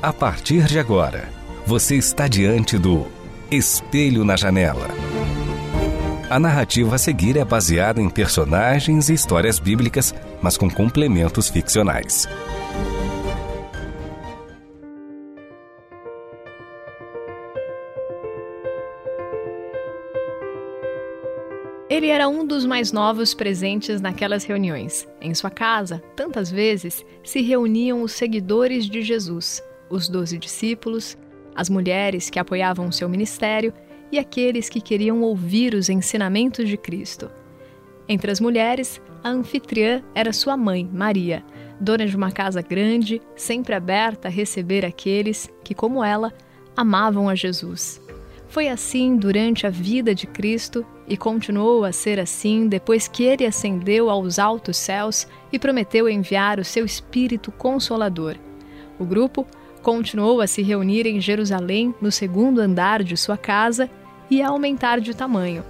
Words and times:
A 0.00 0.12
partir 0.12 0.64
de 0.66 0.78
agora, 0.78 1.28
você 1.66 1.96
está 1.96 2.28
diante 2.28 2.78
do 2.78 3.08
Espelho 3.50 4.24
na 4.24 4.36
Janela. 4.36 4.86
A 6.30 6.38
narrativa 6.38 6.94
a 6.94 6.98
seguir 6.98 7.36
é 7.36 7.44
baseada 7.44 8.00
em 8.00 8.08
personagens 8.08 9.08
e 9.08 9.14
histórias 9.14 9.58
bíblicas, 9.58 10.14
mas 10.40 10.56
com 10.56 10.70
complementos 10.70 11.48
ficcionais. 11.48 12.28
Ele 21.90 22.06
era 22.06 22.28
um 22.28 22.46
dos 22.46 22.64
mais 22.64 22.92
novos 22.92 23.34
presentes 23.34 24.00
naquelas 24.00 24.44
reuniões. 24.44 25.08
Em 25.20 25.34
sua 25.34 25.50
casa, 25.50 26.00
tantas 26.14 26.48
vezes, 26.48 27.04
se 27.24 27.42
reuniam 27.42 28.02
os 28.02 28.12
seguidores 28.12 28.84
de 28.84 29.02
Jesus, 29.02 29.60
os 29.90 30.08
doze 30.08 30.38
discípulos, 30.38 31.16
as 31.54 31.68
mulheres 31.68 32.30
que 32.30 32.38
apoiavam 32.38 32.88
o 32.88 32.92
seu 32.92 33.08
ministério 33.08 33.72
e 34.10 34.18
aqueles 34.18 34.68
que 34.68 34.80
queriam 34.80 35.22
ouvir 35.22 35.74
os 35.74 35.88
ensinamentos 35.88 36.68
de 36.68 36.76
Cristo. 36.76 37.30
Entre 38.08 38.30
as 38.30 38.40
mulheres, 38.40 39.00
a 39.22 39.28
anfitriã 39.28 40.02
era 40.14 40.32
sua 40.32 40.56
mãe, 40.56 40.88
Maria, 40.90 41.44
dona 41.80 42.06
de 42.06 42.16
uma 42.16 42.32
casa 42.32 42.62
grande, 42.62 43.20
sempre 43.36 43.74
aberta 43.74 44.28
a 44.28 44.30
receber 44.30 44.84
aqueles 44.84 45.50
que, 45.62 45.74
como 45.74 46.02
ela, 46.02 46.32
amavam 46.76 47.28
a 47.28 47.34
Jesus. 47.34 48.00
Foi 48.48 48.68
assim 48.68 49.16
durante 49.16 49.66
a 49.66 49.70
vida 49.70 50.14
de 50.14 50.26
Cristo 50.26 50.86
e 51.06 51.16
continuou 51.16 51.84
a 51.84 51.92
ser 51.92 52.18
assim 52.18 52.66
depois 52.66 53.06
que 53.06 53.24
ele 53.24 53.44
ascendeu 53.44 54.08
aos 54.08 54.38
altos 54.38 54.78
céus 54.78 55.26
e 55.52 55.58
prometeu 55.58 56.08
enviar 56.08 56.58
o 56.58 56.64
seu 56.64 56.84
Espírito 56.84 57.52
Consolador. 57.52 58.36
O 58.98 59.04
grupo 59.04 59.46
continuou 59.88 60.42
a 60.42 60.46
se 60.46 60.60
reunir 60.60 61.06
em 61.06 61.18
Jerusalém, 61.18 61.94
no 61.98 62.12
segundo 62.12 62.60
andar 62.60 63.02
de 63.02 63.16
sua 63.16 63.38
casa, 63.38 63.88
e 64.30 64.42
a 64.42 64.48
aumentar 64.50 65.00
de 65.00 65.16
tamanho. 65.16 65.64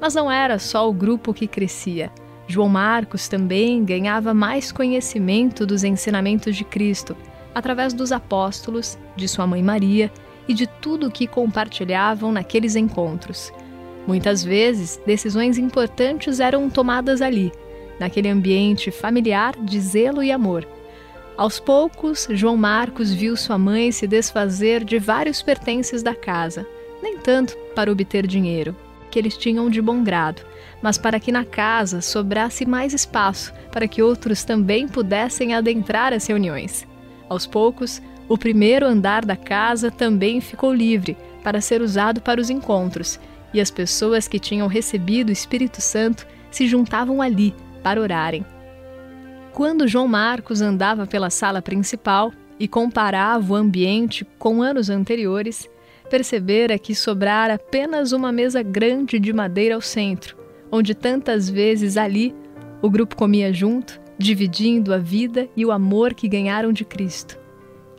Mas 0.00 0.14
não 0.14 0.32
era 0.32 0.58
só 0.58 0.88
o 0.88 0.92
grupo 0.92 1.34
que 1.34 1.46
crescia. 1.46 2.10
João 2.46 2.70
Marcos 2.70 3.28
também 3.28 3.84
ganhava 3.84 4.32
mais 4.32 4.72
conhecimento 4.72 5.66
dos 5.66 5.84
ensinamentos 5.84 6.56
de 6.56 6.64
Cristo, 6.64 7.14
através 7.54 7.92
dos 7.92 8.10
apóstolos, 8.10 8.98
de 9.14 9.28
sua 9.28 9.46
mãe 9.46 9.62
Maria 9.62 10.10
e 10.48 10.54
de 10.54 10.66
tudo 10.66 11.08
o 11.08 11.10
que 11.10 11.26
compartilhavam 11.26 12.32
naqueles 12.32 12.74
encontros. 12.74 13.52
Muitas 14.06 14.42
vezes, 14.42 14.98
decisões 15.04 15.58
importantes 15.58 16.40
eram 16.40 16.70
tomadas 16.70 17.20
ali, 17.20 17.52
naquele 18.00 18.30
ambiente 18.30 18.90
familiar 18.90 19.54
de 19.62 19.78
zelo 19.78 20.22
e 20.22 20.32
amor. 20.32 20.66
Aos 21.38 21.60
poucos, 21.60 22.26
João 22.32 22.56
Marcos 22.56 23.14
viu 23.14 23.36
sua 23.36 23.56
mãe 23.56 23.92
se 23.92 24.08
desfazer 24.08 24.82
de 24.82 24.98
vários 24.98 25.40
pertences 25.40 26.02
da 26.02 26.12
casa, 26.12 26.66
nem 27.00 27.16
tanto 27.16 27.56
para 27.76 27.92
obter 27.92 28.26
dinheiro, 28.26 28.74
que 29.08 29.20
eles 29.20 29.36
tinham 29.36 29.70
de 29.70 29.80
bom 29.80 30.02
grado, 30.02 30.42
mas 30.82 30.98
para 30.98 31.20
que 31.20 31.30
na 31.30 31.44
casa 31.44 32.00
sobrasse 32.00 32.66
mais 32.66 32.92
espaço 32.92 33.54
para 33.70 33.86
que 33.86 34.02
outros 34.02 34.42
também 34.42 34.88
pudessem 34.88 35.54
adentrar 35.54 36.12
as 36.12 36.26
reuniões. 36.26 36.84
Aos 37.28 37.46
poucos, 37.46 38.02
o 38.28 38.36
primeiro 38.36 38.84
andar 38.84 39.24
da 39.24 39.36
casa 39.36 39.92
também 39.92 40.40
ficou 40.40 40.74
livre 40.74 41.16
para 41.44 41.60
ser 41.60 41.80
usado 41.80 42.20
para 42.20 42.40
os 42.40 42.50
encontros, 42.50 43.20
e 43.54 43.60
as 43.60 43.70
pessoas 43.70 44.26
que 44.26 44.40
tinham 44.40 44.66
recebido 44.66 45.28
o 45.28 45.32
Espírito 45.32 45.80
Santo 45.80 46.26
se 46.50 46.66
juntavam 46.66 47.22
ali 47.22 47.54
para 47.80 48.00
orarem. 48.00 48.44
Quando 49.58 49.88
João 49.88 50.06
Marcos 50.06 50.60
andava 50.60 51.04
pela 51.04 51.30
sala 51.30 51.60
principal 51.60 52.32
e 52.60 52.68
comparava 52.68 53.52
o 53.52 53.56
ambiente 53.56 54.24
com 54.38 54.62
anos 54.62 54.88
anteriores, 54.88 55.68
percebera 56.08 56.78
que 56.78 56.94
sobrara 56.94 57.54
apenas 57.54 58.12
uma 58.12 58.30
mesa 58.30 58.62
grande 58.62 59.18
de 59.18 59.32
madeira 59.32 59.74
ao 59.74 59.80
centro, 59.80 60.36
onde 60.70 60.94
tantas 60.94 61.50
vezes 61.50 61.96
ali 61.96 62.32
o 62.80 62.88
grupo 62.88 63.16
comia 63.16 63.52
junto, 63.52 64.00
dividindo 64.16 64.94
a 64.94 64.98
vida 64.98 65.48
e 65.56 65.66
o 65.66 65.72
amor 65.72 66.14
que 66.14 66.28
ganharam 66.28 66.72
de 66.72 66.84
Cristo. 66.84 67.36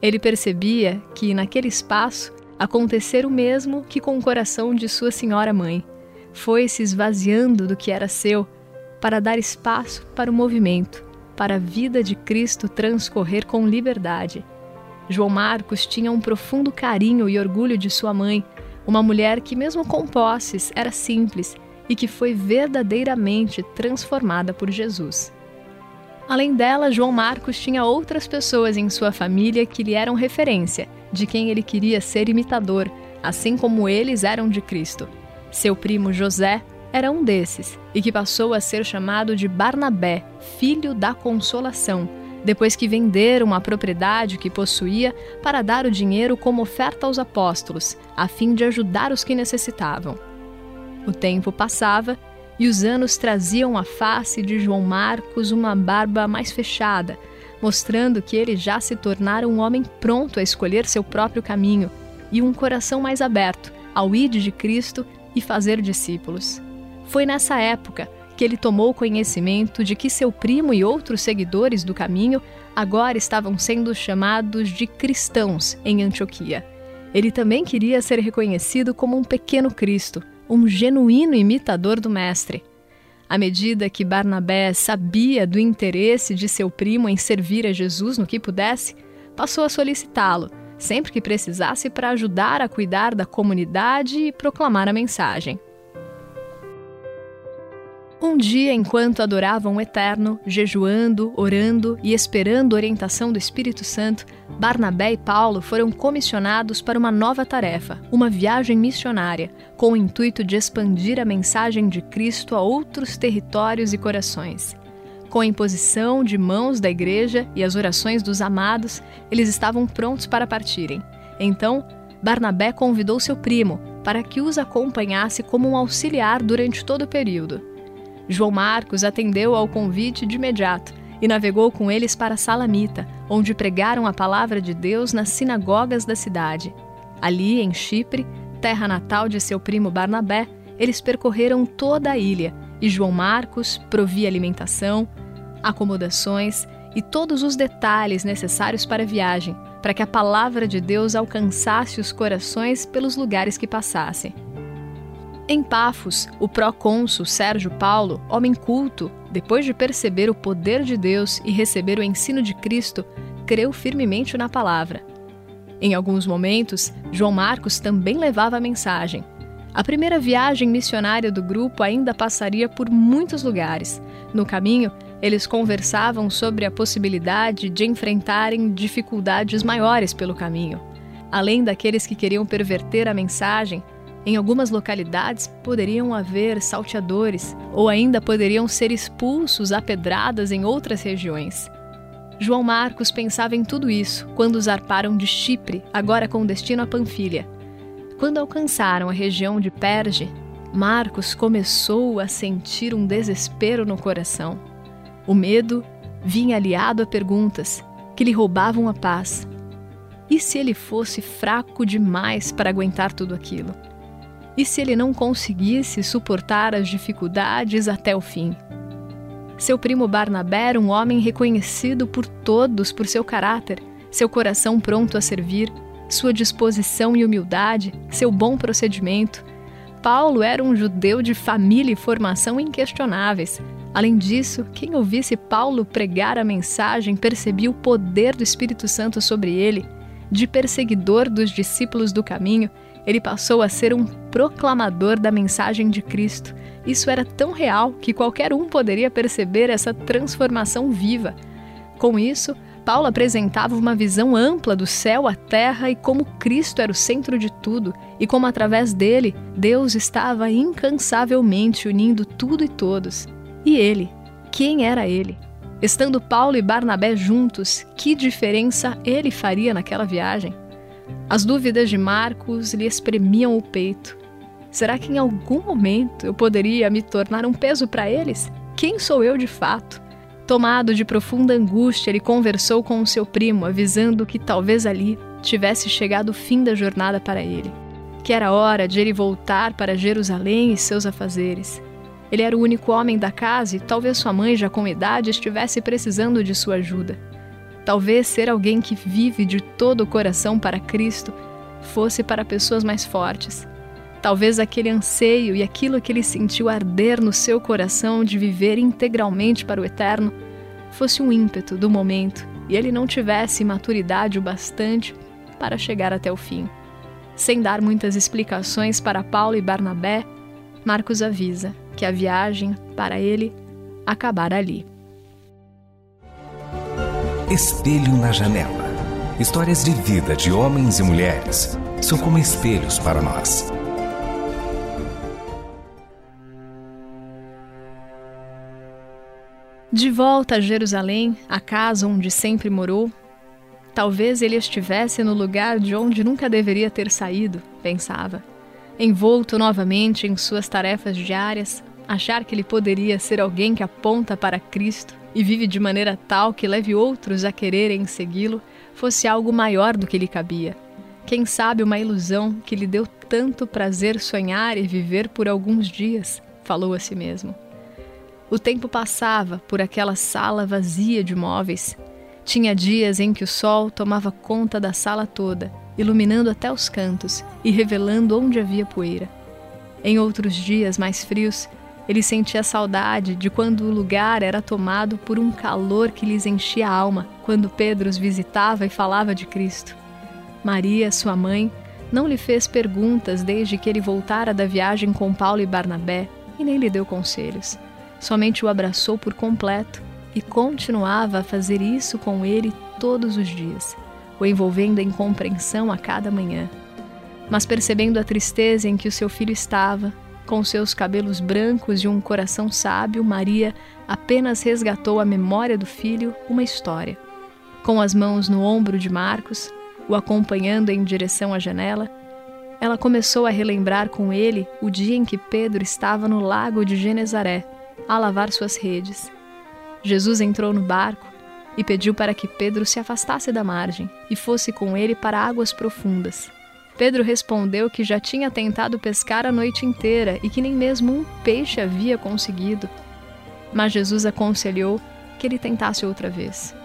Ele 0.01 0.17
percebia 0.17 1.03
que, 1.13 1.33
naquele 1.33 1.67
espaço, 1.67 2.33
acontecera 2.57 3.27
o 3.27 3.31
mesmo 3.31 3.83
que 3.83 3.99
com 3.99 4.17
o 4.17 4.23
coração 4.23 4.73
de 4.73 4.87
sua 4.87 5.11
senhora 5.11 5.51
mãe. 5.51 5.83
Foi 6.31 6.69
se 6.69 6.81
esvaziando 6.83 7.67
do 7.67 7.75
que 7.75 7.91
era 7.91 8.07
seu 8.07 8.47
para 9.01 9.19
dar 9.19 9.37
espaço 9.37 10.05
para 10.15 10.31
o 10.31 10.33
movimento, 10.33 11.08
para 11.39 11.55
a 11.55 11.57
vida 11.57 12.03
de 12.03 12.15
Cristo 12.15 12.67
transcorrer 12.67 13.45
com 13.45 13.65
liberdade. 13.65 14.45
João 15.07 15.29
Marcos 15.29 15.85
tinha 15.85 16.11
um 16.11 16.19
profundo 16.19 16.69
carinho 16.69 17.29
e 17.29 17.39
orgulho 17.39 17.77
de 17.77 17.89
sua 17.89 18.13
mãe, 18.13 18.43
uma 18.85 19.01
mulher 19.01 19.39
que, 19.39 19.55
mesmo 19.55 19.85
com 19.85 20.05
posses, 20.05 20.69
era 20.75 20.91
simples 20.91 21.55
e 21.87 21.95
que 21.95 22.09
foi 22.09 22.33
verdadeiramente 22.33 23.63
transformada 23.73 24.53
por 24.53 24.69
Jesus. 24.69 25.31
Além 26.27 26.53
dela, 26.53 26.91
João 26.91 27.13
Marcos 27.13 27.57
tinha 27.57 27.85
outras 27.85 28.27
pessoas 28.27 28.75
em 28.75 28.89
sua 28.89 29.13
família 29.13 29.65
que 29.65 29.81
lhe 29.81 29.93
eram 29.93 30.15
referência, 30.15 30.89
de 31.09 31.25
quem 31.25 31.49
ele 31.49 31.63
queria 31.63 32.01
ser 32.01 32.27
imitador, 32.27 32.91
assim 33.23 33.55
como 33.55 33.87
eles 33.87 34.25
eram 34.25 34.49
de 34.49 34.59
Cristo. 34.59 35.07
Seu 35.49 35.73
primo 35.73 36.11
José 36.11 36.61
era 36.91 37.11
um 37.11 37.23
desses, 37.23 37.77
e 37.93 38.01
que 38.01 38.11
passou 38.11 38.53
a 38.53 38.59
ser 38.59 38.83
chamado 38.83 39.35
de 39.35 39.47
Barnabé, 39.47 40.25
filho 40.57 40.93
da 40.93 41.13
consolação, 41.13 42.09
depois 42.43 42.75
que 42.75 42.87
venderam 42.87 43.53
a 43.53 43.61
propriedade 43.61 44.37
que 44.37 44.49
possuía 44.49 45.13
para 45.43 45.61
dar 45.61 45.85
o 45.85 45.91
dinheiro 45.91 46.35
como 46.35 46.61
oferta 46.61 47.05
aos 47.05 47.19
apóstolos, 47.19 47.97
a 48.15 48.27
fim 48.27 48.55
de 48.55 48.63
ajudar 48.63 49.11
os 49.11 49.23
que 49.23 49.35
necessitavam. 49.35 50.17
O 51.05 51.11
tempo 51.11 51.51
passava 51.51 52.17
e 52.57 52.67
os 52.67 52.83
anos 52.83 53.17
traziam 53.17 53.77
à 53.77 53.83
face 53.83 54.41
de 54.41 54.59
João 54.59 54.81
Marcos 54.81 55.51
uma 55.51 55.75
barba 55.75 56.27
mais 56.27 56.51
fechada, 56.51 57.17
mostrando 57.61 58.21
que 58.21 58.35
ele 58.35 58.55
já 58.55 58.79
se 58.79 58.95
tornara 58.95 59.47
um 59.47 59.59
homem 59.59 59.83
pronto 59.99 60.39
a 60.39 60.43
escolher 60.43 60.85
seu 60.85 61.03
próprio 61.03 61.43
caminho 61.43 61.91
e 62.31 62.41
um 62.41 62.53
coração 62.53 63.01
mais 63.01 63.21
aberto 63.21 63.71
ao 63.93 64.15
ide 64.15 64.41
de 64.41 64.51
Cristo 64.51 65.05
e 65.35 65.41
fazer 65.41 65.81
discípulos. 65.81 66.61
Foi 67.09 67.25
nessa 67.25 67.59
época 67.59 68.07
que 68.37 68.45
ele 68.45 68.55
tomou 68.55 68.93
conhecimento 68.93 69.83
de 69.83 69.95
que 69.95 70.11
seu 70.11 70.31
primo 70.31 70.71
e 70.73 70.83
outros 70.83 71.21
seguidores 71.21 71.83
do 71.83 71.91
caminho 71.91 72.39
agora 72.75 73.17
estavam 73.17 73.57
sendo 73.57 73.95
chamados 73.95 74.69
de 74.69 74.85
cristãos 74.85 75.75
em 75.83 76.03
Antioquia. 76.03 76.63
Ele 77.11 77.31
também 77.31 77.65
queria 77.65 77.99
ser 77.99 78.19
reconhecido 78.19 78.93
como 78.93 79.17
um 79.17 79.23
pequeno 79.23 79.71
Cristo, 79.73 80.21
um 80.47 80.67
genuíno 80.67 81.33
imitador 81.33 81.99
do 81.99 82.11
Mestre. 82.11 82.63
À 83.27 83.39
medida 83.39 83.89
que 83.89 84.05
Barnabé 84.05 84.71
sabia 84.73 85.47
do 85.47 85.57
interesse 85.57 86.35
de 86.35 86.47
seu 86.47 86.69
primo 86.69 87.09
em 87.09 87.17
servir 87.17 87.65
a 87.65 87.73
Jesus 87.73 88.19
no 88.19 88.27
que 88.27 88.39
pudesse, 88.39 88.95
passou 89.35 89.63
a 89.63 89.69
solicitá-lo, 89.69 90.51
sempre 90.77 91.11
que 91.11 91.19
precisasse, 91.19 91.89
para 91.89 92.11
ajudar 92.11 92.61
a 92.61 92.69
cuidar 92.69 93.15
da 93.15 93.25
comunidade 93.25 94.19
e 94.19 94.31
proclamar 94.31 94.87
a 94.87 94.93
mensagem. 94.93 95.59
Um 98.21 98.35
dia, 98.35 98.73
enquanto 98.73 99.21
adoravam 99.21 99.77
o 99.77 99.81
Eterno, 99.81 100.37
jejuando, 100.45 101.31
orando 101.37 101.97
e 102.03 102.13
esperando 102.13 102.73
orientação 102.73 103.31
do 103.31 103.39
Espírito 103.39 103.85
Santo, 103.85 104.25
Barnabé 104.59 105.13
e 105.13 105.17
Paulo 105.17 105.61
foram 105.61 105.89
comissionados 105.89 106.81
para 106.81 106.99
uma 106.99 107.13
nova 107.13 107.45
tarefa, 107.45 107.97
uma 108.11 108.29
viagem 108.29 108.77
missionária, 108.77 109.49
com 109.77 109.93
o 109.93 109.95
intuito 109.95 110.43
de 110.43 110.57
expandir 110.57 111.17
a 111.17 111.23
mensagem 111.23 111.87
de 111.87 112.01
Cristo 112.01 112.55
a 112.55 112.61
outros 112.61 113.15
territórios 113.15 113.93
e 113.93 113.97
corações. 113.97 114.75
Com 115.29 115.39
a 115.39 115.45
imposição 115.45 116.21
de 116.21 116.37
mãos 116.37 116.81
da 116.81 116.89
igreja 116.89 117.47
e 117.55 117.63
as 117.63 117.75
orações 117.75 118.21
dos 118.21 118.41
amados, 118.41 119.01
eles 119.31 119.47
estavam 119.47 119.87
prontos 119.87 120.27
para 120.27 120.45
partirem. 120.45 121.01
Então, 121.39 121.85
Barnabé 122.21 122.73
convidou 122.73 123.17
seu 123.17 123.37
primo 123.37 123.79
para 124.03 124.21
que 124.23 124.41
os 124.41 124.57
acompanhasse 124.57 125.41
como 125.41 125.69
um 125.69 125.77
auxiliar 125.77 126.43
durante 126.43 126.83
todo 126.83 127.03
o 127.03 127.07
período. 127.07 127.68
João 128.29 128.51
Marcos 128.51 129.03
atendeu 129.03 129.55
ao 129.55 129.67
convite 129.67 130.25
de 130.25 130.35
imediato 130.35 130.93
e 131.19 131.27
navegou 131.27 131.71
com 131.71 131.91
eles 131.91 132.15
para 132.15 132.37
Salamita, 132.37 133.07
onde 133.27 133.55
pregaram 133.55 134.05
a 134.05 134.13
palavra 134.13 134.61
de 134.61 134.73
Deus 134.73 135.11
nas 135.11 135.29
sinagogas 135.29 136.05
da 136.05 136.15
cidade. 136.15 136.73
Ali, 137.19 137.59
em 137.59 137.73
Chipre, 137.73 138.25
terra 138.61 138.87
natal 138.87 139.27
de 139.27 139.39
seu 139.41 139.59
primo 139.59 139.89
Barnabé, 139.89 140.47
eles 140.77 141.01
percorreram 141.01 141.65
toda 141.65 142.11
a 142.11 142.17
ilha 142.17 142.53
e 142.81 142.87
João 142.87 143.11
Marcos 143.11 143.77
provia 143.89 144.29
alimentação, 144.29 145.07
acomodações 145.61 146.67
e 146.95 147.01
todos 147.01 147.43
os 147.43 147.55
detalhes 147.55 148.23
necessários 148.23 148.85
para 148.85 149.03
a 149.03 149.05
viagem, 149.05 149.55
para 149.81 149.93
que 149.93 150.01
a 150.01 150.07
palavra 150.07 150.67
de 150.67 150.79
Deus 150.79 151.15
alcançasse 151.15 151.99
os 151.99 152.11
corações 152.11 152.85
pelos 152.85 153.15
lugares 153.15 153.57
que 153.57 153.67
passassem. 153.67 154.33
Em 155.51 155.63
Pafos, 155.63 156.29
o 156.39 156.47
procônsul 156.47 157.25
Sérgio 157.25 157.71
Paulo, 157.71 158.21
homem 158.29 158.53
culto, 158.53 159.11
depois 159.31 159.65
de 159.65 159.73
perceber 159.73 160.29
o 160.29 160.35
poder 160.35 160.83
de 160.83 160.95
Deus 160.95 161.41
e 161.43 161.49
receber 161.49 161.97
o 161.97 162.03
ensino 162.03 162.39
de 162.43 162.53
Cristo, 162.53 163.03
creu 163.47 163.73
firmemente 163.73 164.37
na 164.37 164.47
palavra. 164.47 165.03
Em 165.81 165.95
alguns 165.95 166.27
momentos, 166.27 166.93
João 167.11 167.31
Marcos 167.31 167.79
também 167.79 168.19
levava 168.19 168.57
a 168.57 168.61
mensagem. 168.61 169.23
A 169.73 169.83
primeira 169.83 170.19
viagem 170.19 170.69
missionária 170.69 171.31
do 171.31 171.41
grupo 171.41 171.81
ainda 171.81 172.13
passaria 172.13 172.69
por 172.69 172.87
muitos 172.87 173.41
lugares. 173.41 173.99
No 174.31 174.45
caminho, 174.45 174.91
eles 175.19 175.47
conversavam 175.47 176.29
sobre 176.29 176.63
a 176.63 176.69
possibilidade 176.69 177.71
de 177.71 177.85
enfrentarem 177.85 178.71
dificuldades 178.71 179.63
maiores 179.63 180.13
pelo 180.13 180.35
caminho. 180.35 180.79
Além 181.31 181.63
daqueles 181.63 182.05
que 182.05 182.13
queriam 182.13 182.45
perverter 182.45 183.07
a 183.07 183.15
mensagem, 183.15 183.83
em 184.29 184.35
algumas 184.35 184.69
localidades 184.69 185.47
poderiam 185.63 186.13
haver 186.13 186.61
salteadores 186.61 187.57
ou 187.73 187.89
ainda 187.89 188.21
poderiam 188.21 188.67
ser 188.67 188.91
expulsos 188.91 189.71
a 189.71 189.81
pedradas 189.81 190.51
em 190.51 190.63
outras 190.63 191.01
regiões. 191.01 191.67
João 192.39 192.61
Marcos 192.61 193.09
pensava 193.09 193.55
em 193.55 193.63
tudo 193.63 193.89
isso 193.89 194.27
quando 194.35 194.61
zarparam 194.61 195.17
de 195.17 195.25
Chipre, 195.25 195.83
agora 195.91 196.27
com 196.27 196.45
destino 196.45 196.83
a 196.83 196.87
Panfilha. 196.87 197.49
Quando 198.19 198.37
alcançaram 198.37 199.09
a 199.09 199.11
região 199.11 199.59
de 199.59 199.71
Perge, 199.71 200.31
Marcos 200.71 201.33
começou 201.33 202.19
a 202.19 202.27
sentir 202.27 202.93
um 202.93 203.07
desespero 203.07 203.83
no 203.83 203.97
coração. 203.97 204.59
O 205.25 205.33
medo 205.33 205.83
vinha 206.23 206.55
aliado 206.55 207.01
a 207.01 207.07
perguntas 207.07 207.83
que 208.15 208.23
lhe 208.23 208.31
roubavam 208.31 208.87
a 208.87 208.93
paz. 208.93 209.47
E 210.29 210.39
se 210.39 210.59
ele 210.59 210.75
fosse 210.75 211.19
fraco 211.19 211.83
demais 211.83 212.51
para 212.51 212.69
aguentar 212.69 213.11
tudo 213.11 213.33
aquilo? 213.33 213.73
E 214.59 214.65
se 214.65 214.81
ele 214.81 214.93
não 214.93 215.13
conseguisse 215.13 216.03
suportar 216.03 216.75
as 216.75 216.89
dificuldades 216.89 217.87
até 217.87 218.13
o 218.13 218.19
fim? 218.19 218.53
Seu 219.57 219.79
primo 219.79 220.05
Barnabé 220.05 220.63
era 220.71 220.77
um 220.77 220.89
homem 220.89 221.21
reconhecido 221.21 222.05
por 222.05 222.25
todos 222.25 222.91
por 222.91 223.07
seu 223.07 223.23
caráter, 223.23 223.81
seu 224.11 224.27
coração 224.27 224.77
pronto 224.77 225.17
a 225.17 225.21
servir, 225.21 225.71
sua 226.09 226.33
disposição 226.33 227.15
e 227.15 227.23
humildade, 227.23 227.93
seu 228.09 228.29
bom 228.29 228.57
procedimento. 228.57 229.45
Paulo 230.03 230.43
era 230.43 230.61
um 230.61 230.75
judeu 230.75 231.21
de 231.21 231.33
família 231.33 231.93
e 231.93 231.95
formação 231.95 232.59
inquestionáveis, 232.59 233.61
Além 233.93 234.17
disso, 234.17 234.65
quem 234.71 234.93
ouvisse 234.93 235.35
Paulo 235.35 235.83
pregar 235.83 236.37
a 236.37 236.43
mensagem 236.43 237.15
percebia 237.15 237.71
o 237.71 237.73
poder 237.73 238.35
do 238.35 238.43
Espírito 238.43 238.87
Santo 238.87 239.19
sobre 239.19 239.51
ele. 239.51 239.83
De 240.31 240.45
perseguidor 240.47 241.29
dos 241.29 241.49
discípulos 241.49 242.11
do 242.11 242.23
caminho, 242.23 242.69
ele 243.05 243.19
passou 243.19 243.61
a 243.61 243.69
ser 243.69 243.93
um 243.93 244.05
proclamador 244.05 245.19
da 245.19 245.31
mensagem 245.31 245.89
de 245.89 246.01
Cristo. 246.01 246.53
Isso 246.85 247.09
era 247.09 247.25
tão 247.25 247.51
real 247.51 247.93
que 247.93 248.13
qualquer 248.13 248.53
um 248.53 248.67
poderia 248.67 249.09
perceber 249.09 249.69
essa 249.69 249.93
transformação 249.93 250.91
viva. 250.91 251.35
Com 251.97 252.19
isso, 252.19 252.55
Paulo 252.85 253.07
apresentava 253.07 253.75
uma 253.75 253.95
visão 253.95 254.35
ampla 254.35 254.75
do 254.75 254.87
céu 254.87 255.27
à 255.27 255.35
terra 255.35 255.89
e 255.89 255.95
como 255.95 256.25
Cristo 256.39 256.81
era 256.81 256.91
o 256.91 256.95
centro 256.95 257.37
de 257.37 257.51
tudo, 257.51 257.93
e 258.19 258.25
como 258.25 258.47
através 258.47 258.93
dele 258.93 259.35
Deus 259.55 259.95
estava 259.95 260.49
incansavelmente 260.49 261.87
unindo 261.87 262.25
tudo 262.25 262.63
e 262.63 262.67
todos. 262.67 263.27
E 263.65 263.77
ele? 263.77 264.09
Quem 264.51 264.85
era 264.85 265.07
ele? 265.07 265.37
Estando 265.81 266.19
Paulo 266.19 266.57
e 266.57 266.61
Barnabé 266.61 267.15
juntos, 267.15 267.85
que 267.95 268.13
diferença 268.13 268.97
ele 269.05 269.31
faria 269.31 269.73
naquela 269.73 270.03
viagem? 270.03 270.53
As 271.29 271.45
dúvidas 271.45 271.89
de 271.89 271.97
Marcos 271.97 272.73
lhe 272.73 272.85
espremiam 272.85 273.57
o 273.57 273.61
peito. 273.61 274.17
Será 274.69 274.97
que 274.97 275.11
em 275.11 275.17
algum 275.17 275.61
momento 275.61 276.25
eu 276.25 276.33
poderia 276.33 276.89
me 276.89 277.01
tornar 277.01 277.45
um 277.45 277.53
peso 277.53 277.87
para 277.87 278.09
eles? 278.09 278.51
Quem 278.75 278.99
sou 278.99 279.23
eu 279.23 279.37
de 279.37 279.47
fato? 279.47 280.01
Tomado 280.45 280.93
de 280.93 281.05
profunda 281.05 281.53
angústia, 281.53 282.11
ele 282.11 282.19
conversou 282.19 282.83
com 282.83 283.01
o 283.01 283.07
seu 283.07 283.25
primo, 283.25 283.65
avisando 283.65 284.25
que 284.25 284.37
talvez 284.37 284.85
ali 284.85 285.17
tivesse 285.41 285.87
chegado 285.87 286.29
o 286.29 286.33
fim 286.33 286.61
da 286.61 286.75
jornada 286.75 287.21
para 287.21 287.41
ele, 287.41 287.71
que 288.23 288.33
era 288.33 288.51
hora 288.51 288.85
de 288.85 288.99
ele 288.99 289.13
voltar 289.13 289.73
para 289.73 289.95
Jerusalém 289.95 290.73
e 290.73 290.77
seus 290.77 291.05
afazeres. 291.05 291.81
Ele 292.31 292.43
era 292.43 292.55
o 292.55 292.61
único 292.61 292.91
homem 292.91 293.17
da 293.17 293.31
casa 293.31 293.75
e 293.75 293.79
talvez 293.79 294.17
sua 294.17 294.31
mãe, 294.31 294.55
já 294.55 294.69
com 294.69 294.87
idade, 294.87 295.29
estivesse 295.29 295.81
precisando 295.81 296.43
de 296.43 296.53
sua 296.53 296.75
ajuda. 296.75 297.17
Talvez 297.85 298.27
ser 298.27 298.49
alguém 298.49 298.81
que 298.81 298.93
vive 298.93 299.45
de 299.45 299.61
todo 299.61 300.01
o 300.01 300.07
coração 300.07 300.59
para 300.59 300.79
Cristo 300.79 301.33
fosse 301.81 302.21
para 302.21 302.45
pessoas 302.45 302.83
mais 302.83 303.03
fortes. 303.03 303.67
Talvez 304.21 304.59
aquele 304.59 304.89
anseio 304.89 305.55
e 305.55 305.63
aquilo 305.63 305.99
que 306.01 306.11
ele 306.11 306.21
sentiu 306.21 306.69
arder 306.69 307.21
no 307.21 307.31
seu 307.31 307.59
coração 307.59 308.23
de 308.23 308.37
viver 308.37 308.77
integralmente 308.77 309.65
para 309.65 309.81
o 309.81 309.85
eterno 309.85 310.31
fosse 310.91 311.21
um 311.21 311.31
ímpeto 311.31 311.77
do 311.77 311.89
momento 311.89 312.47
e 312.67 312.75
ele 312.75 312.91
não 312.91 313.07
tivesse 313.07 313.63
maturidade 313.63 314.37
o 314.37 314.41
bastante 314.41 315.15
para 315.57 315.77
chegar 315.77 316.13
até 316.13 316.31
o 316.31 316.37
fim. 316.37 316.69
Sem 317.35 317.61
dar 317.61 317.81
muitas 317.81 318.15
explicações 318.15 318.99
para 318.99 319.23
Paulo 319.23 319.55
e 319.55 319.61
Barnabé, 319.61 320.25
Marcos 320.85 321.21
avisa 321.21 321.73
que 321.99 322.05
a 322.05 322.11
viagem, 322.13 322.77
para 322.95 323.19
ele, 323.19 323.51
acabara 324.05 324.55
ali. 324.55 324.85
Espelho 327.51 328.15
na 328.15 328.31
janela. 328.31 328.85
Histórias 329.37 329.83
de 329.83 329.91
vida 329.91 330.33
de 330.33 330.49
homens 330.49 330.99
e 330.99 331.03
mulheres 331.03 331.77
são 332.01 332.17
como 332.17 332.39
espelhos 332.39 332.97
para 332.97 333.21
nós. 333.21 333.69
De 339.91 340.09
volta 340.09 340.55
a 340.55 340.61
Jerusalém, 340.61 341.37
a 341.49 341.59
casa 341.59 342.07
onde 342.07 342.31
sempre 342.31 342.69
morou, 342.69 343.11
talvez 343.93 344.41
ele 344.41 344.55
estivesse 344.55 345.21
no 345.21 345.33
lugar 345.33 345.81
de 345.81 345.93
onde 345.93 346.23
nunca 346.23 346.49
deveria 346.49 346.89
ter 346.89 347.11
saído, 347.11 347.61
pensava. 347.83 348.41
Envolto 348.97 349.57
novamente 349.57 350.27
em 350.27 350.37
suas 350.37 350.69
tarefas 350.69 351.17
diárias, 351.17 351.83
achar 352.09 352.43
que 352.43 352.55
ele 352.55 352.63
poderia 352.63 353.19
ser 353.19 353.39
alguém 353.39 353.75
que 353.75 353.83
aponta 353.83 354.35
para 354.35 354.59
Cristo 354.59 355.15
e 355.33 355.43
vive 355.43 355.67
de 355.67 355.79
maneira 355.79 356.17
tal 356.27 356.53
que 356.53 356.67
leve 356.67 356.95
outros 356.95 357.45
a 357.45 357.51
quererem 357.51 358.05
segui-lo 358.05 358.61
fosse 358.93 359.27
algo 359.27 359.53
maior 359.53 359.95
do 359.95 360.07
que 360.07 360.17
lhe 360.17 360.27
cabia. 360.27 360.75
Quem 361.25 361.45
sabe 361.45 361.83
uma 361.83 361.99
ilusão 361.99 362.53
que 362.65 362.75
lhe 362.75 362.87
deu 362.87 363.05
tanto 363.05 363.67
prazer 363.67 364.19
sonhar 364.19 364.77
e 364.77 364.87
viver 364.87 365.29
por 365.29 365.47
alguns 365.47 365.87
dias, 365.87 366.41
falou 366.63 366.93
a 366.93 366.99
si 366.99 367.15
mesmo. 367.15 367.53
O 368.49 368.57
tempo 368.57 368.89
passava 368.89 369.61
por 369.67 369.79
aquela 369.79 370.15
sala 370.15 370.65
vazia 370.65 371.23
de 371.23 371.35
móveis. 371.35 371.95
Tinha 372.43 372.73
dias 372.73 373.19
em 373.19 373.31
que 373.31 373.43
o 373.43 373.47
sol 373.47 373.91
tomava 373.91 374.31
conta 374.31 374.79
da 374.79 374.91
sala 374.91 375.27
toda 375.27 375.71
iluminando 375.99 376.49
até 376.49 376.71
os 376.71 376.87
cantos 376.87 377.43
e 377.61 377.71
revelando 377.71 378.39
onde 378.39 378.57
havia 378.57 378.85
poeira. 378.85 379.29
Em 380.01 380.17
outros 380.17 380.55
dias 380.55 380.97
mais 380.97 381.25
frios, 381.25 381.67
ele 382.09 382.23
sentia 382.23 382.63
saudade 382.63 383.35
de 383.35 383.51
quando 383.51 383.81
o 383.85 383.91
lugar 383.91 384.41
era 384.41 384.63
tomado 384.63 385.15
por 385.19 385.37
um 385.37 385.51
calor 385.51 386.09
que 386.09 386.25
lhes 386.25 386.47
enchia 386.47 386.87
a 386.87 386.91
alma 386.91 387.27
quando 387.43 387.69
Pedro 387.69 388.09
os 388.09 388.17
visitava 388.17 388.83
e 388.83 388.89
falava 388.89 389.35
de 389.35 389.45
Cristo. 389.45 389.95
Maria, 390.63 391.11
sua 391.11 391.35
mãe, 391.35 391.71
não 392.11 392.27
lhe 392.27 392.35
fez 392.35 392.65
perguntas 392.65 393.43
desde 393.43 393.77
que 393.77 393.87
ele 393.87 394.01
voltara 394.01 394.55
da 394.55 394.65
viagem 394.65 395.13
com 395.13 395.31
Paulo 395.31 395.61
e 395.61 395.67
Barnabé 395.67 396.27
e 396.57 396.63
nem 396.63 396.77
lhe 396.77 396.89
deu 396.89 397.05
conselhos. 397.05 397.77
Somente 398.19 398.65
o 398.65 398.67
abraçou 398.67 399.15
por 399.15 399.35
completo 399.35 400.01
e 400.33 400.41
continuava 400.41 401.37
a 401.37 401.43
fazer 401.43 401.79
isso 401.79 402.17
com 402.17 402.43
ele 402.43 402.73
todos 402.99 403.37
os 403.37 403.47
dias 403.47 403.95
o 404.39 404.45
envolvendo 404.45 404.99
em 404.99 405.11
compreensão 405.11 405.91
a 405.91 405.97
cada 405.97 406.31
manhã. 406.31 406.69
Mas 407.49 407.65
percebendo 407.65 408.17
a 408.17 408.23
tristeza 408.23 408.87
em 408.87 408.95
que 408.95 409.07
o 409.07 409.11
seu 409.11 409.27
filho 409.27 409.51
estava, 409.51 410.13
com 410.49 410.63
seus 410.63 410.95
cabelos 410.95 411.39
brancos 411.39 412.03
e 412.03 412.07
um 412.07 412.19
coração 412.19 412.71
sábio, 412.71 413.23
Maria 413.23 413.71
apenas 414.07 414.63
resgatou 414.63 415.19
a 415.19 415.25
memória 415.25 415.77
do 415.77 415.85
filho 415.85 416.35
uma 416.49 416.63
história. 416.63 417.15
Com 417.83 418.01
as 418.01 418.15
mãos 418.15 418.49
no 418.49 418.63
ombro 418.63 418.97
de 418.97 419.11
Marcos, 419.11 419.71
o 420.07 420.15
acompanhando 420.15 420.89
em 420.89 421.03
direção 421.03 421.53
à 421.53 421.59
janela, 421.59 422.09
ela 422.81 422.97
começou 422.97 423.45
a 423.45 423.51
relembrar 423.51 424.09
com 424.09 424.33
ele 424.33 424.67
o 424.81 424.89
dia 424.89 425.15
em 425.15 425.23
que 425.23 425.37
Pedro 425.37 425.83
estava 425.83 426.27
no 426.27 426.39
lago 426.39 426.83
de 426.83 426.95
Genezaré, 426.95 427.63
a 428.07 428.17
lavar 428.17 428.51
suas 428.51 428.75
redes. 428.75 429.31
Jesus 430.01 430.41
entrou 430.41 430.73
no 430.73 430.81
barco 430.81 431.27
e 431.77 431.83
pediu 431.83 432.11
para 432.11 432.33
que 432.33 432.47
Pedro 432.47 432.87
se 432.87 432.99
afastasse 432.99 433.51
da 433.51 433.63
margem 433.63 434.09
e 434.31 434.35
fosse 434.35 434.71
com 434.71 434.97
ele 434.97 435.13
para 435.13 435.37
águas 435.37 435.71
profundas. 435.71 436.51
Pedro 436.99 437.23
respondeu 437.23 437.89
que 437.89 438.03
já 438.03 438.19
tinha 438.19 438.51
tentado 438.51 438.99
pescar 438.99 439.45
a 439.45 439.53
noite 439.53 439.85
inteira 439.85 440.37
e 440.43 440.49
que 440.49 440.61
nem 440.61 440.73
mesmo 440.73 441.13
um 441.13 441.25
peixe 441.45 441.79
havia 441.79 442.17
conseguido. 442.17 442.89
Mas 443.71 443.93
Jesus 443.93 444.25
aconselhou 444.25 444.99
que 445.39 445.47
ele 445.47 445.57
tentasse 445.57 446.05
outra 446.05 446.29
vez. 446.29 446.75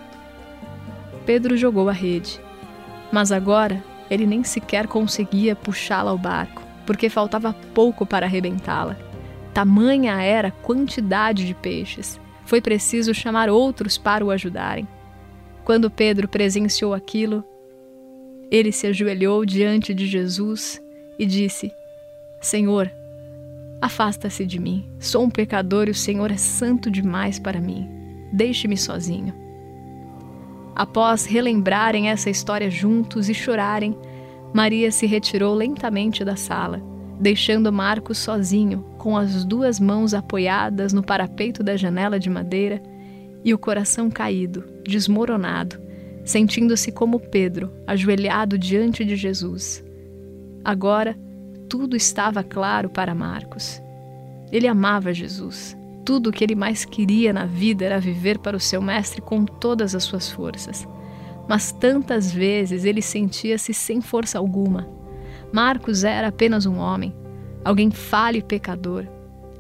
Pedro 1.27 1.57
jogou 1.57 1.89
a 1.89 1.93
rede, 1.93 2.41
mas 3.11 3.33
agora 3.33 3.83
ele 4.09 4.25
nem 4.25 4.45
sequer 4.45 4.87
conseguia 4.87 5.57
puxá-la 5.57 6.13
ao 6.13 6.19
barco, 6.19 6.63
porque 6.87 7.09
faltava 7.09 7.53
pouco 7.75 8.07
para 8.07 8.25
arrebentá-la. 8.25 8.97
Tamanha 9.53 10.23
era 10.23 10.47
a 10.47 10.53
quantidade 10.53 11.45
de 11.45 11.55
peixes. 11.55 12.21
Foi 12.45 12.61
preciso 12.61 13.13
chamar 13.13 13.51
outros 13.51 13.99
para 13.99 14.25
o 14.25 14.31
ajudarem. 14.31 14.87
Quando 15.65 15.91
Pedro 15.91 16.29
presenciou 16.29 16.95
aquilo, 16.95 17.45
ele 18.51 18.73
se 18.73 18.87
ajoelhou 18.87 19.45
diante 19.45 19.95
de 19.95 20.07
Jesus 20.07 20.83
e 21.19 21.27
disse: 21.27 21.73
Senhor, 22.41 22.91
afasta-se 23.81 24.45
de 24.47 24.59
mim. 24.59 24.87
Sou 24.99 25.25
um 25.25 25.31
pecador 25.31 25.89
e 25.89 25.91
o 25.91 25.95
Senhor 25.95 26.31
é 26.31 26.37
santo 26.37 26.91
demais 26.91 27.39
para 27.39 27.61
mim. 27.61 27.89
Deixe-me 28.33 28.77
sozinho. 28.77 29.35
Após 30.75 31.25
relembrarem 31.25 32.09
essa 32.09 32.29
história 32.29 32.69
juntos 32.69 33.29
e 33.29 33.35
chorarem, 33.35 33.97
Maria 34.53 34.91
se 34.91 35.07
retirou 35.07 35.55
lentamente 35.55 36.25
da 36.25 36.37
sala, 36.37 36.83
deixando 37.21 37.73
Marcos 37.73 38.19
sozinho, 38.19 38.85
com 38.99 39.17
as 39.17 39.45
duas 39.45 39.79
mãos 39.79 40.15
apoiadas 40.15 40.93
no 40.93 41.03
parapeito 41.03 41.63
da 41.63 41.77
janela 41.77 42.19
de 42.19 42.29
madeira 42.29 42.83
e 43.45 43.53
o 43.53 43.59
coração 43.59 44.11
caído, 44.11 44.65
desmoronado, 44.85 45.79
sentindo-se 46.25 46.91
como 46.91 47.21
Pedro, 47.21 47.71
ajoelhado 47.87 48.59
diante 48.59 49.05
de 49.05 49.15
Jesus. 49.15 49.85
Agora, 50.65 51.17
tudo 51.69 51.97
estava 51.97 52.43
claro 52.43 52.89
para 52.89 53.15
Marcos. 53.15 53.83
Ele 54.51 54.67
amava 54.67 55.13
Jesus. 55.13 55.77
Tudo 56.05 56.31
o 56.31 56.33
que 56.33 56.43
ele 56.43 56.55
mais 56.55 56.85
queria 56.85 57.33
na 57.33 57.45
vida 57.45 57.85
era 57.85 58.01
viver 58.01 58.39
para 58.39 58.57
o 58.57 58.61
seu 58.61 58.81
mestre 58.81 59.21
com 59.21 59.45
todas 59.45 59.95
as 59.95 60.05
suas 60.05 60.31
forças. 60.31 60.89
Mas 61.47 61.73
tantas 61.73 62.33
vezes 62.33 62.85
ele 62.85 63.03
sentia-se 63.03 63.75
sem 63.75 64.01
força 64.01 64.39
alguma. 64.39 64.89
Marcos 65.53 66.05
era 66.05 66.29
apenas 66.29 66.65
um 66.65 66.79
homem, 66.79 67.15
alguém 67.65 67.91
falho 67.91 68.39
e 68.39 68.43
pecador. 68.43 69.07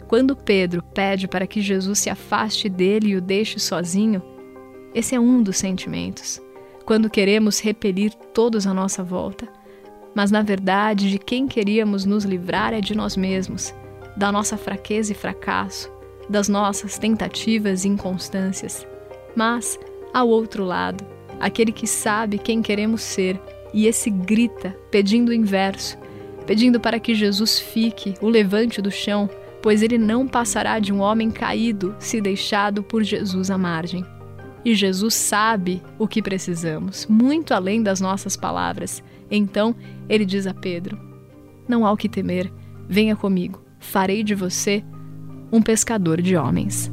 Quando 0.09 0.37
Pedro 0.37 0.83
pede 0.83 1.29
para 1.29 1.47
que 1.47 1.61
Jesus 1.61 1.99
se 1.99 2.11
afaste 2.11 2.69
dele 2.69 3.11
e 3.11 3.17
o 3.17 3.21
deixe 3.21 3.59
sozinho, 3.59 4.23
esse 4.95 5.15
é 5.15 5.21
um 5.21 5.43
dos 5.43 5.57
sentimentos 5.57 6.41
quando 6.85 7.11
queremos 7.11 7.61
repelir 7.61 8.13
todos 8.33 8.67
à 8.67 8.75
nossa 8.75 9.03
volta. 9.03 9.49
Mas 10.15 10.31
na 10.31 10.43
verdade, 10.43 11.11
de 11.11 11.19
quem 11.19 11.47
queríamos 11.47 12.05
nos 12.05 12.25
livrar 12.25 12.73
é 12.73 12.81
de 12.81 12.95
nós 12.95 13.17
mesmos, 13.17 13.75
da 14.17 14.31
nossa 14.31 14.57
fraqueza 14.57 15.13
e 15.13 15.15
fracasso, 15.15 15.91
das 16.29 16.49
nossas 16.49 16.99
tentativas 16.99 17.85
e 17.85 17.89
inconstâncias. 17.89 18.87
Mas, 19.35 19.79
ao 20.13 20.29
outro 20.29 20.65
lado, 20.65 21.05
aquele 21.41 21.73
que 21.73 21.87
sabe 21.87 22.39
quem 22.39 22.63
queremos 22.63 23.03
ser 23.03 23.41
e 23.73 23.87
esse 23.87 24.09
grita, 24.09 24.77
pedindo 24.91 25.31
o 25.31 25.35
inverso, 25.35 25.99
pedindo 26.47 26.79
para 26.79 27.01
que 27.01 27.15
Jesus 27.15 27.59
fique, 27.59 28.15
o 28.21 28.29
levante 28.29 28.81
do 28.81 28.91
chão, 28.91 29.29
pois 29.61 29.83
ele 29.83 29.99
não 29.99 30.29
passará 30.29 30.79
de 30.79 30.93
um 30.93 31.01
homem 31.01 31.31
caído 31.31 31.95
se 31.99 32.21
deixado 32.21 32.83
por 32.83 33.03
Jesus 33.03 33.51
à 33.51 33.59
margem. 33.59 34.05
E 34.65 34.75
Jesus 34.75 35.15
sabe 35.15 35.83
o 35.99 36.09
que 36.09 36.23
precisamos, 36.23 37.07
muito 37.07 37.53
além 37.53 37.83
das 37.83 38.01
nossas 38.01 38.37
palavras. 38.37 39.03
Então 39.31 39.75
ele 40.09 40.25
diz 40.25 40.47
a 40.47 40.55
Pedro: 40.55 40.99
Não 41.69 41.85
há 41.85 41.93
o 41.93 41.97
que 41.97 42.09
temer, 42.09 42.51
venha 42.89 43.15
comigo, 43.15 43.63
farei 43.79 44.23
de 44.23 44.35
você 44.35 44.83
um 45.53 45.61
pescador 45.61 46.23
de 46.23 46.37
homens. 46.37 46.91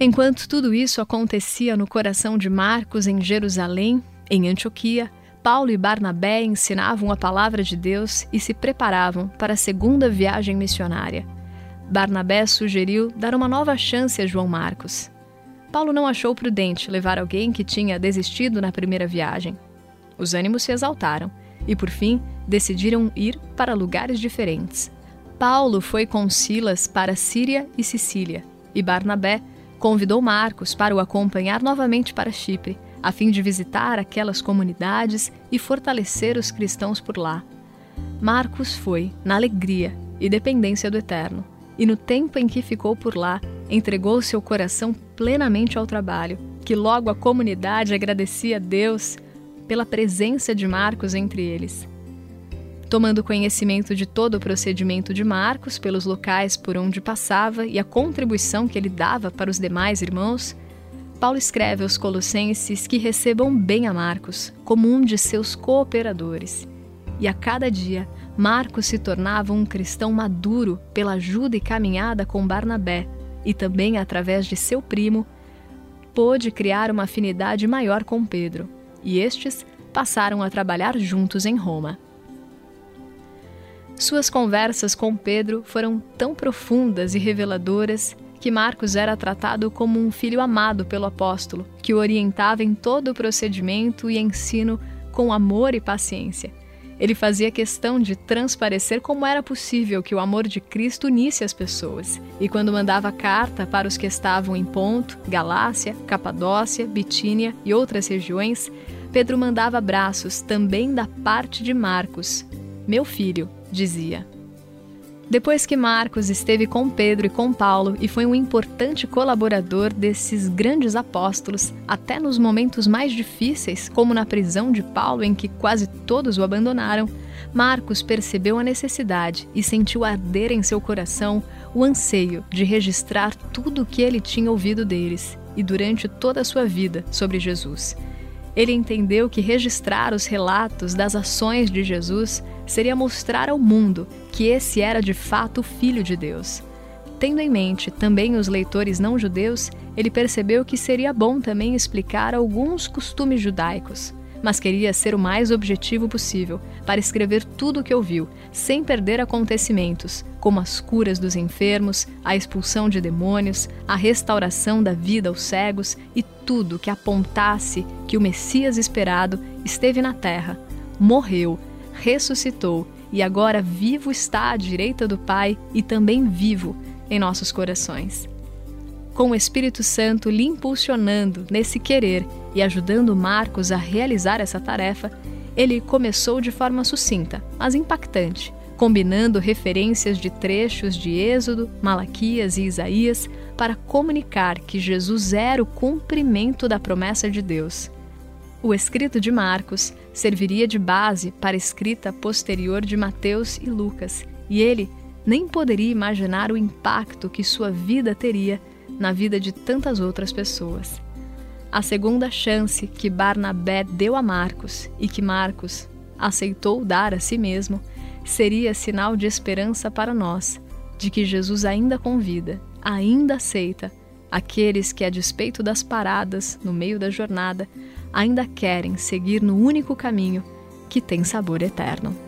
Enquanto 0.00 0.48
tudo 0.48 0.72
isso 0.72 1.00
acontecia 1.00 1.76
no 1.76 1.86
coração 1.86 2.38
de 2.38 2.48
Marcos 2.48 3.08
em 3.08 3.20
Jerusalém, 3.20 4.02
em 4.30 4.48
Antioquia, 4.48 5.10
Paulo 5.42 5.70
e 5.70 5.76
Barnabé 5.76 6.42
ensinavam 6.42 7.10
a 7.10 7.16
palavra 7.16 7.64
de 7.64 7.76
Deus 7.76 8.26
e 8.32 8.38
se 8.38 8.54
preparavam 8.54 9.26
para 9.26 9.54
a 9.54 9.56
segunda 9.56 10.08
viagem 10.08 10.54
missionária. 10.54 11.26
Barnabé 11.90 12.44
sugeriu 12.44 13.10
dar 13.16 13.34
uma 13.34 13.48
nova 13.48 13.74
chance 13.74 14.20
a 14.20 14.26
João 14.26 14.46
Marcos. 14.46 15.10
Paulo 15.72 15.90
não 15.90 16.06
achou 16.06 16.34
prudente 16.34 16.90
levar 16.90 17.18
alguém 17.18 17.50
que 17.50 17.64
tinha 17.64 17.98
desistido 17.98 18.60
na 18.60 18.70
primeira 18.70 19.06
viagem. 19.06 19.56
Os 20.18 20.34
ânimos 20.34 20.62
se 20.62 20.72
exaltaram 20.72 21.30
e, 21.66 21.74
por 21.74 21.88
fim, 21.88 22.20
decidiram 22.46 23.10
ir 23.16 23.38
para 23.56 23.72
lugares 23.72 24.20
diferentes. 24.20 24.90
Paulo 25.38 25.80
foi 25.80 26.04
com 26.04 26.28
Silas 26.28 26.86
para 26.86 27.16
Síria 27.16 27.66
e 27.76 27.82
Sicília, 27.82 28.44
e 28.74 28.82
Barnabé 28.82 29.40
convidou 29.78 30.20
Marcos 30.20 30.74
para 30.74 30.94
o 30.94 31.00
acompanhar 31.00 31.62
novamente 31.62 32.12
para 32.12 32.32
Chipre, 32.32 32.78
a 33.02 33.12
fim 33.12 33.30
de 33.30 33.40
visitar 33.40 33.98
aquelas 33.98 34.42
comunidades 34.42 35.32
e 35.50 35.58
fortalecer 35.58 36.36
os 36.36 36.50
cristãos 36.50 37.00
por 37.00 37.16
lá. 37.16 37.42
Marcos 38.20 38.76
foi 38.76 39.10
na 39.24 39.36
alegria 39.36 39.96
e 40.20 40.28
dependência 40.28 40.90
do 40.90 40.98
Eterno 40.98 41.44
e 41.78 41.86
no 41.86 41.96
tempo 41.96 42.38
em 42.38 42.46
que 42.46 42.60
ficou 42.60 42.96
por 42.96 43.16
lá, 43.16 43.40
entregou 43.70 44.20
seu 44.20 44.42
coração 44.42 44.92
plenamente 44.92 45.78
ao 45.78 45.86
trabalho, 45.86 46.38
que 46.64 46.74
logo 46.74 47.08
a 47.08 47.14
comunidade 47.14 47.94
agradecia 47.94 48.56
a 48.56 48.58
Deus 48.58 49.16
pela 49.66 49.86
presença 49.86 50.54
de 50.54 50.66
Marcos 50.66 51.14
entre 51.14 51.42
eles. 51.42 51.88
Tomando 52.90 53.22
conhecimento 53.22 53.94
de 53.94 54.06
todo 54.06 54.36
o 54.36 54.40
procedimento 54.40 55.12
de 55.12 55.22
Marcos 55.22 55.78
pelos 55.78 56.06
locais 56.06 56.56
por 56.56 56.76
onde 56.76 57.02
passava 57.02 57.66
e 57.66 57.78
a 57.78 57.84
contribuição 57.84 58.66
que 58.66 58.78
ele 58.78 58.88
dava 58.88 59.30
para 59.30 59.50
os 59.50 59.58
demais 59.58 60.00
irmãos, 60.00 60.56
Paulo 61.20 61.36
escreve 61.36 61.82
aos 61.82 61.98
Colossenses 61.98 62.86
que 62.86 62.96
recebam 62.96 63.54
bem 63.54 63.86
a 63.86 63.92
Marcos 63.92 64.52
como 64.64 64.88
um 64.88 65.02
de 65.04 65.18
seus 65.18 65.54
cooperadores. 65.54 66.66
E 67.20 67.28
a 67.28 67.34
cada 67.34 67.70
dia 67.70 68.08
Marcos 68.38 68.86
se 68.86 69.00
tornava 69.00 69.52
um 69.52 69.66
cristão 69.66 70.12
maduro 70.12 70.78
pela 70.94 71.14
ajuda 71.14 71.56
e 71.56 71.60
caminhada 71.60 72.24
com 72.24 72.46
Barnabé, 72.46 73.08
e 73.44 73.52
também 73.52 73.98
através 73.98 74.46
de 74.46 74.54
seu 74.54 74.80
primo, 74.80 75.26
pôde 76.14 76.52
criar 76.52 76.88
uma 76.88 77.02
afinidade 77.02 77.66
maior 77.66 78.04
com 78.04 78.24
Pedro, 78.24 78.68
e 79.02 79.18
estes 79.18 79.66
passaram 79.92 80.40
a 80.40 80.48
trabalhar 80.48 80.96
juntos 80.96 81.44
em 81.44 81.56
Roma. 81.56 81.98
Suas 83.96 84.30
conversas 84.30 84.94
com 84.94 85.16
Pedro 85.16 85.64
foram 85.64 85.98
tão 86.16 86.32
profundas 86.32 87.16
e 87.16 87.18
reveladoras 87.18 88.16
que 88.38 88.52
Marcos 88.52 88.94
era 88.94 89.16
tratado 89.16 89.68
como 89.68 89.98
um 89.98 90.12
filho 90.12 90.40
amado 90.40 90.86
pelo 90.86 91.06
apóstolo, 91.06 91.66
que 91.82 91.92
o 91.92 91.98
orientava 91.98 92.62
em 92.62 92.72
todo 92.72 93.08
o 93.08 93.14
procedimento 93.14 94.08
e 94.08 94.16
ensino 94.16 94.78
com 95.10 95.32
amor 95.32 95.74
e 95.74 95.80
paciência 95.80 96.52
ele 96.98 97.14
fazia 97.14 97.50
questão 97.50 98.00
de 98.00 98.16
transparecer 98.16 99.00
como 99.00 99.24
era 99.24 99.42
possível 99.42 100.02
que 100.02 100.14
o 100.14 100.18
amor 100.18 100.46
de 100.46 100.60
Cristo 100.60 101.06
unisse 101.06 101.44
as 101.44 101.52
pessoas. 101.52 102.20
E 102.40 102.48
quando 102.48 102.72
mandava 102.72 103.12
carta 103.12 103.66
para 103.66 103.86
os 103.86 103.96
que 103.96 104.06
estavam 104.06 104.56
em 104.56 104.64
Ponto, 104.64 105.18
Galácia, 105.28 105.94
Capadócia, 106.06 106.86
Bitínia 106.86 107.54
e 107.64 107.72
outras 107.72 108.08
regiões, 108.08 108.70
Pedro 109.12 109.38
mandava 109.38 109.78
abraços 109.78 110.40
também 110.40 110.94
da 110.94 111.06
parte 111.06 111.62
de 111.62 111.72
Marcos. 111.72 112.44
Meu 112.86 113.04
filho, 113.04 113.48
dizia. 113.70 114.37
Depois 115.30 115.66
que 115.66 115.76
Marcos 115.76 116.30
esteve 116.30 116.66
com 116.66 116.88
Pedro 116.88 117.26
e 117.26 117.30
com 117.30 117.52
Paulo 117.52 117.98
e 118.00 118.08
foi 118.08 118.24
um 118.24 118.34
importante 118.34 119.06
colaborador 119.06 119.92
desses 119.92 120.48
grandes 120.48 120.96
apóstolos, 120.96 121.74
até 121.86 122.18
nos 122.18 122.38
momentos 122.38 122.86
mais 122.86 123.12
difíceis, 123.12 123.90
como 123.90 124.14
na 124.14 124.24
prisão 124.24 124.72
de 124.72 124.82
Paulo, 124.82 125.22
em 125.22 125.34
que 125.34 125.48
quase 125.48 125.86
todos 125.86 126.38
o 126.38 126.42
abandonaram, 126.42 127.06
Marcos 127.52 128.02
percebeu 128.02 128.58
a 128.58 128.64
necessidade 128.64 129.46
e 129.54 129.62
sentiu 129.62 130.02
arder 130.02 130.50
em 130.50 130.62
seu 130.62 130.80
coração 130.80 131.42
o 131.74 131.84
anseio 131.84 132.42
de 132.50 132.64
registrar 132.64 133.34
tudo 133.34 133.82
o 133.82 133.86
que 133.86 134.00
ele 134.00 134.22
tinha 134.22 134.50
ouvido 134.50 134.82
deles 134.82 135.38
e 135.54 135.62
durante 135.62 136.08
toda 136.08 136.40
a 136.40 136.44
sua 136.44 136.64
vida 136.64 137.04
sobre 137.10 137.38
Jesus. 137.38 137.94
Ele 138.56 138.72
entendeu 138.72 139.28
que 139.28 139.40
registrar 139.40 140.12
os 140.12 140.26
relatos 140.26 140.94
das 140.94 141.14
ações 141.14 141.70
de 141.70 141.84
Jesus 141.84 142.42
seria 142.66 142.96
mostrar 142.96 143.48
ao 143.48 143.58
mundo 143.58 144.06
que 144.32 144.46
esse 144.46 144.80
era 144.80 145.00
de 145.00 145.14
fato 145.14 145.58
o 145.58 145.62
Filho 145.62 146.02
de 146.02 146.16
Deus. 146.16 146.62
Tendo 147.18 147.40
em 147.40 147.50
mente 147.50 147.90
também 147.90 148.36
os 148.36 148.46
leitores 148.46 149.00
não 149.00 149.18
judeus, 149.18 149.70
ele 149.96 150.10
percebeu 150.10 150.64
que 150.64 150.76
seria 150.76 151.12
bom 151.12 151.40
também 151.40 151.74
explicar 151.74 152.34
alguns 152.34 152.86
costumes 152.86 153.40
judaicos, 153.40 154.14
mas 154.42 154.60
queria 154.60 154.92
ser 154.92 155.14
o 155.14 155.18
mais 155.18 155.50
objetivo 155.50 156.08
possível 156.08 156.60
para 156.86 157.00
escrever 157.00 157.44
tudo 157.44 157.80
o 157.80 157.82
que 157.82 157.94
ouviu, 157.94 158.28
sem 158.52 158.82
perder 158.84 159.20
acontecimentos, 159.20 160.24
como 160.40 160.60
as 160.60 160.80
curas 160.80 161.18
dos 161.18 161.36
enfermos, 161.36 162.06
a 162.24 162.36
expulsão 162.36 162.88
de 162.88 163.00
demônios, 163.00 163.68
a 163.86 163.96
restauração 163.96 164.82
da 164.82 164.92
vida 164.92 165.28
aos 165.28 165.42
cegos 165.42 165.96
e 166.14 166.22
tudo 166.22 166.78
que 166.78 166.90
apontasse 166.90 167.84
que 168.06 168.16
o 168.16 168.20
Messias 168.20 168.78
esperado 168.78 169.38
esteve 169.64 170.00
na 170.00 170.14
terra, 170.14 170.58
morreu, 170.98 171.58
ressuscitou 171.92 172.86
e 173.12 173.22
agora 173.22 173.62
vivo 173.62 174.10
está 174.10 174.50
à 174.50 174.56
direita 174.56 175.08
do 175.08 175.18
Pai 175.18 175.58
e 175.74 175.82
também 175.82 176.28
vivo 176.28 176.76
em 177.10 177.18
nossos 177.18 177.50
corações. 177.50 178.28
Com 179.14 179.30
o 179.30 179.34
Espírito 179.34 179.82
Santo 179.82 180.30
lhe 180.30 180.44
impulsionando 180.44 181.44
nesse 181.50 181.78
querer 181.78 182.24
e 182.54 182.62
ajudando 182.62 183.14
Marcos 183.14 183.70
a 183.72 183.76
realizar 183.76 184.40
essa 184.40 184.60
tarefa, 184.60 185.10
ele 185.56 185.80
começou 185.80 186.40
de 186.40 186.50
forma 186.50 186.84
sucinta, 186.84 187.42
mas 187.58 187.74
impactante, 187.74 188.54
combinando 188.76 189.40
referências 189.40 190.18
de 190.18 190.30
trechos 190.30 190.96
de 190.96 191.10
Êxodo, 191.10 191.68
Malaquias 191.82 192.56
e 192.56 192.62
Isaías 192.62 193.28
para 193.56 193.74
comunicar 193.74 194.60
que 194.60 194.78
Jesus 194.78 195.32
era 195.32 195.60
o 195.62 195.66
cumprimento 195.66 196.68
da 196.68 196.78
promessa 196.78 197.28
de 197.28 197.42
Deus. 197.42 197.90
O 198.62 198.72
escrito 198.72 199.20
de 199.20 199.32
Marcos 199.32 199.92
serviria 200.12 200.66
de 200.66 200.78
base 200.78 201.32
para 201.32 201.56
a 201.56 201.58
escrita 201.58 202.12
posterior 202.12 202.84
de 202.84 202.96
Mateus 202.96 203.56
e 203.58 203.68
Lucas, 203.68 204.24
e 204.48 204.62
ele 204.62 204.88
nem 205.26 205.46
poderia 205.46 205.90
imaginar 205.90 206.50
o 206.50 206.56
impacto 206.56 207.28
que 207.28 207.44
sua 207.44 207.70
vida 207.70 208.14
teria 208.14 208.60
na 208.98 209.12
vida 209.12 209.38
de 209.38 209.52
tantas 209.52 210.00
outras 210.00 210.32
pessoas. 210.32 211.00
A 211.70 211.82
segunda 211.82 212.30
chance 212.30 212.86
que 212.86 213.10
Barnabé 213.10 213.84
deu 213.84 214.16
a 214.16 214.22
Marcos 214.22 214.88
e 214.98 215.06
que 215.06 215.20
Marcos 215.20 215.88
aceitou 216.18 216.84
dar 216.84 217.12
a 217.12 217.20
si 217.20 217.36
mesmo 217.36 217.80
seria 218.24 218.74
sinal 218.74 219.16
de 219.16 219.26
esperança 219.26 219.90
para 219.90 220.14
nós, 220.14 220.60
de 220.98 221.10
que 221.10 221.24
Jesus 221.24 221.64
ainda 221.64 221.98
convida, 221.98 222.60
ainda 222.82 223.36
aceita 223.36 223.92
aqueles 224.30 224.92
que, 224.92 225.04
a 225.04 225.10
despeito 225.10 225.62
das 225.62 225.82
paradas 225.82 226.58
no 226.62 226.72
meio 226.72 226.98
da 226.98 227.10
jornada, 227.10 227.68
ainda 228.12 228.46
querem 228.46 228.96
seguir 228.96 229.42
no 229.42 229.56
único 229.56 229.94
caminho 229.94 230.42
que 230.88 231.00
tem 231.00 231.22
sabor 231.22 231.62
eterno. 231.62 232.27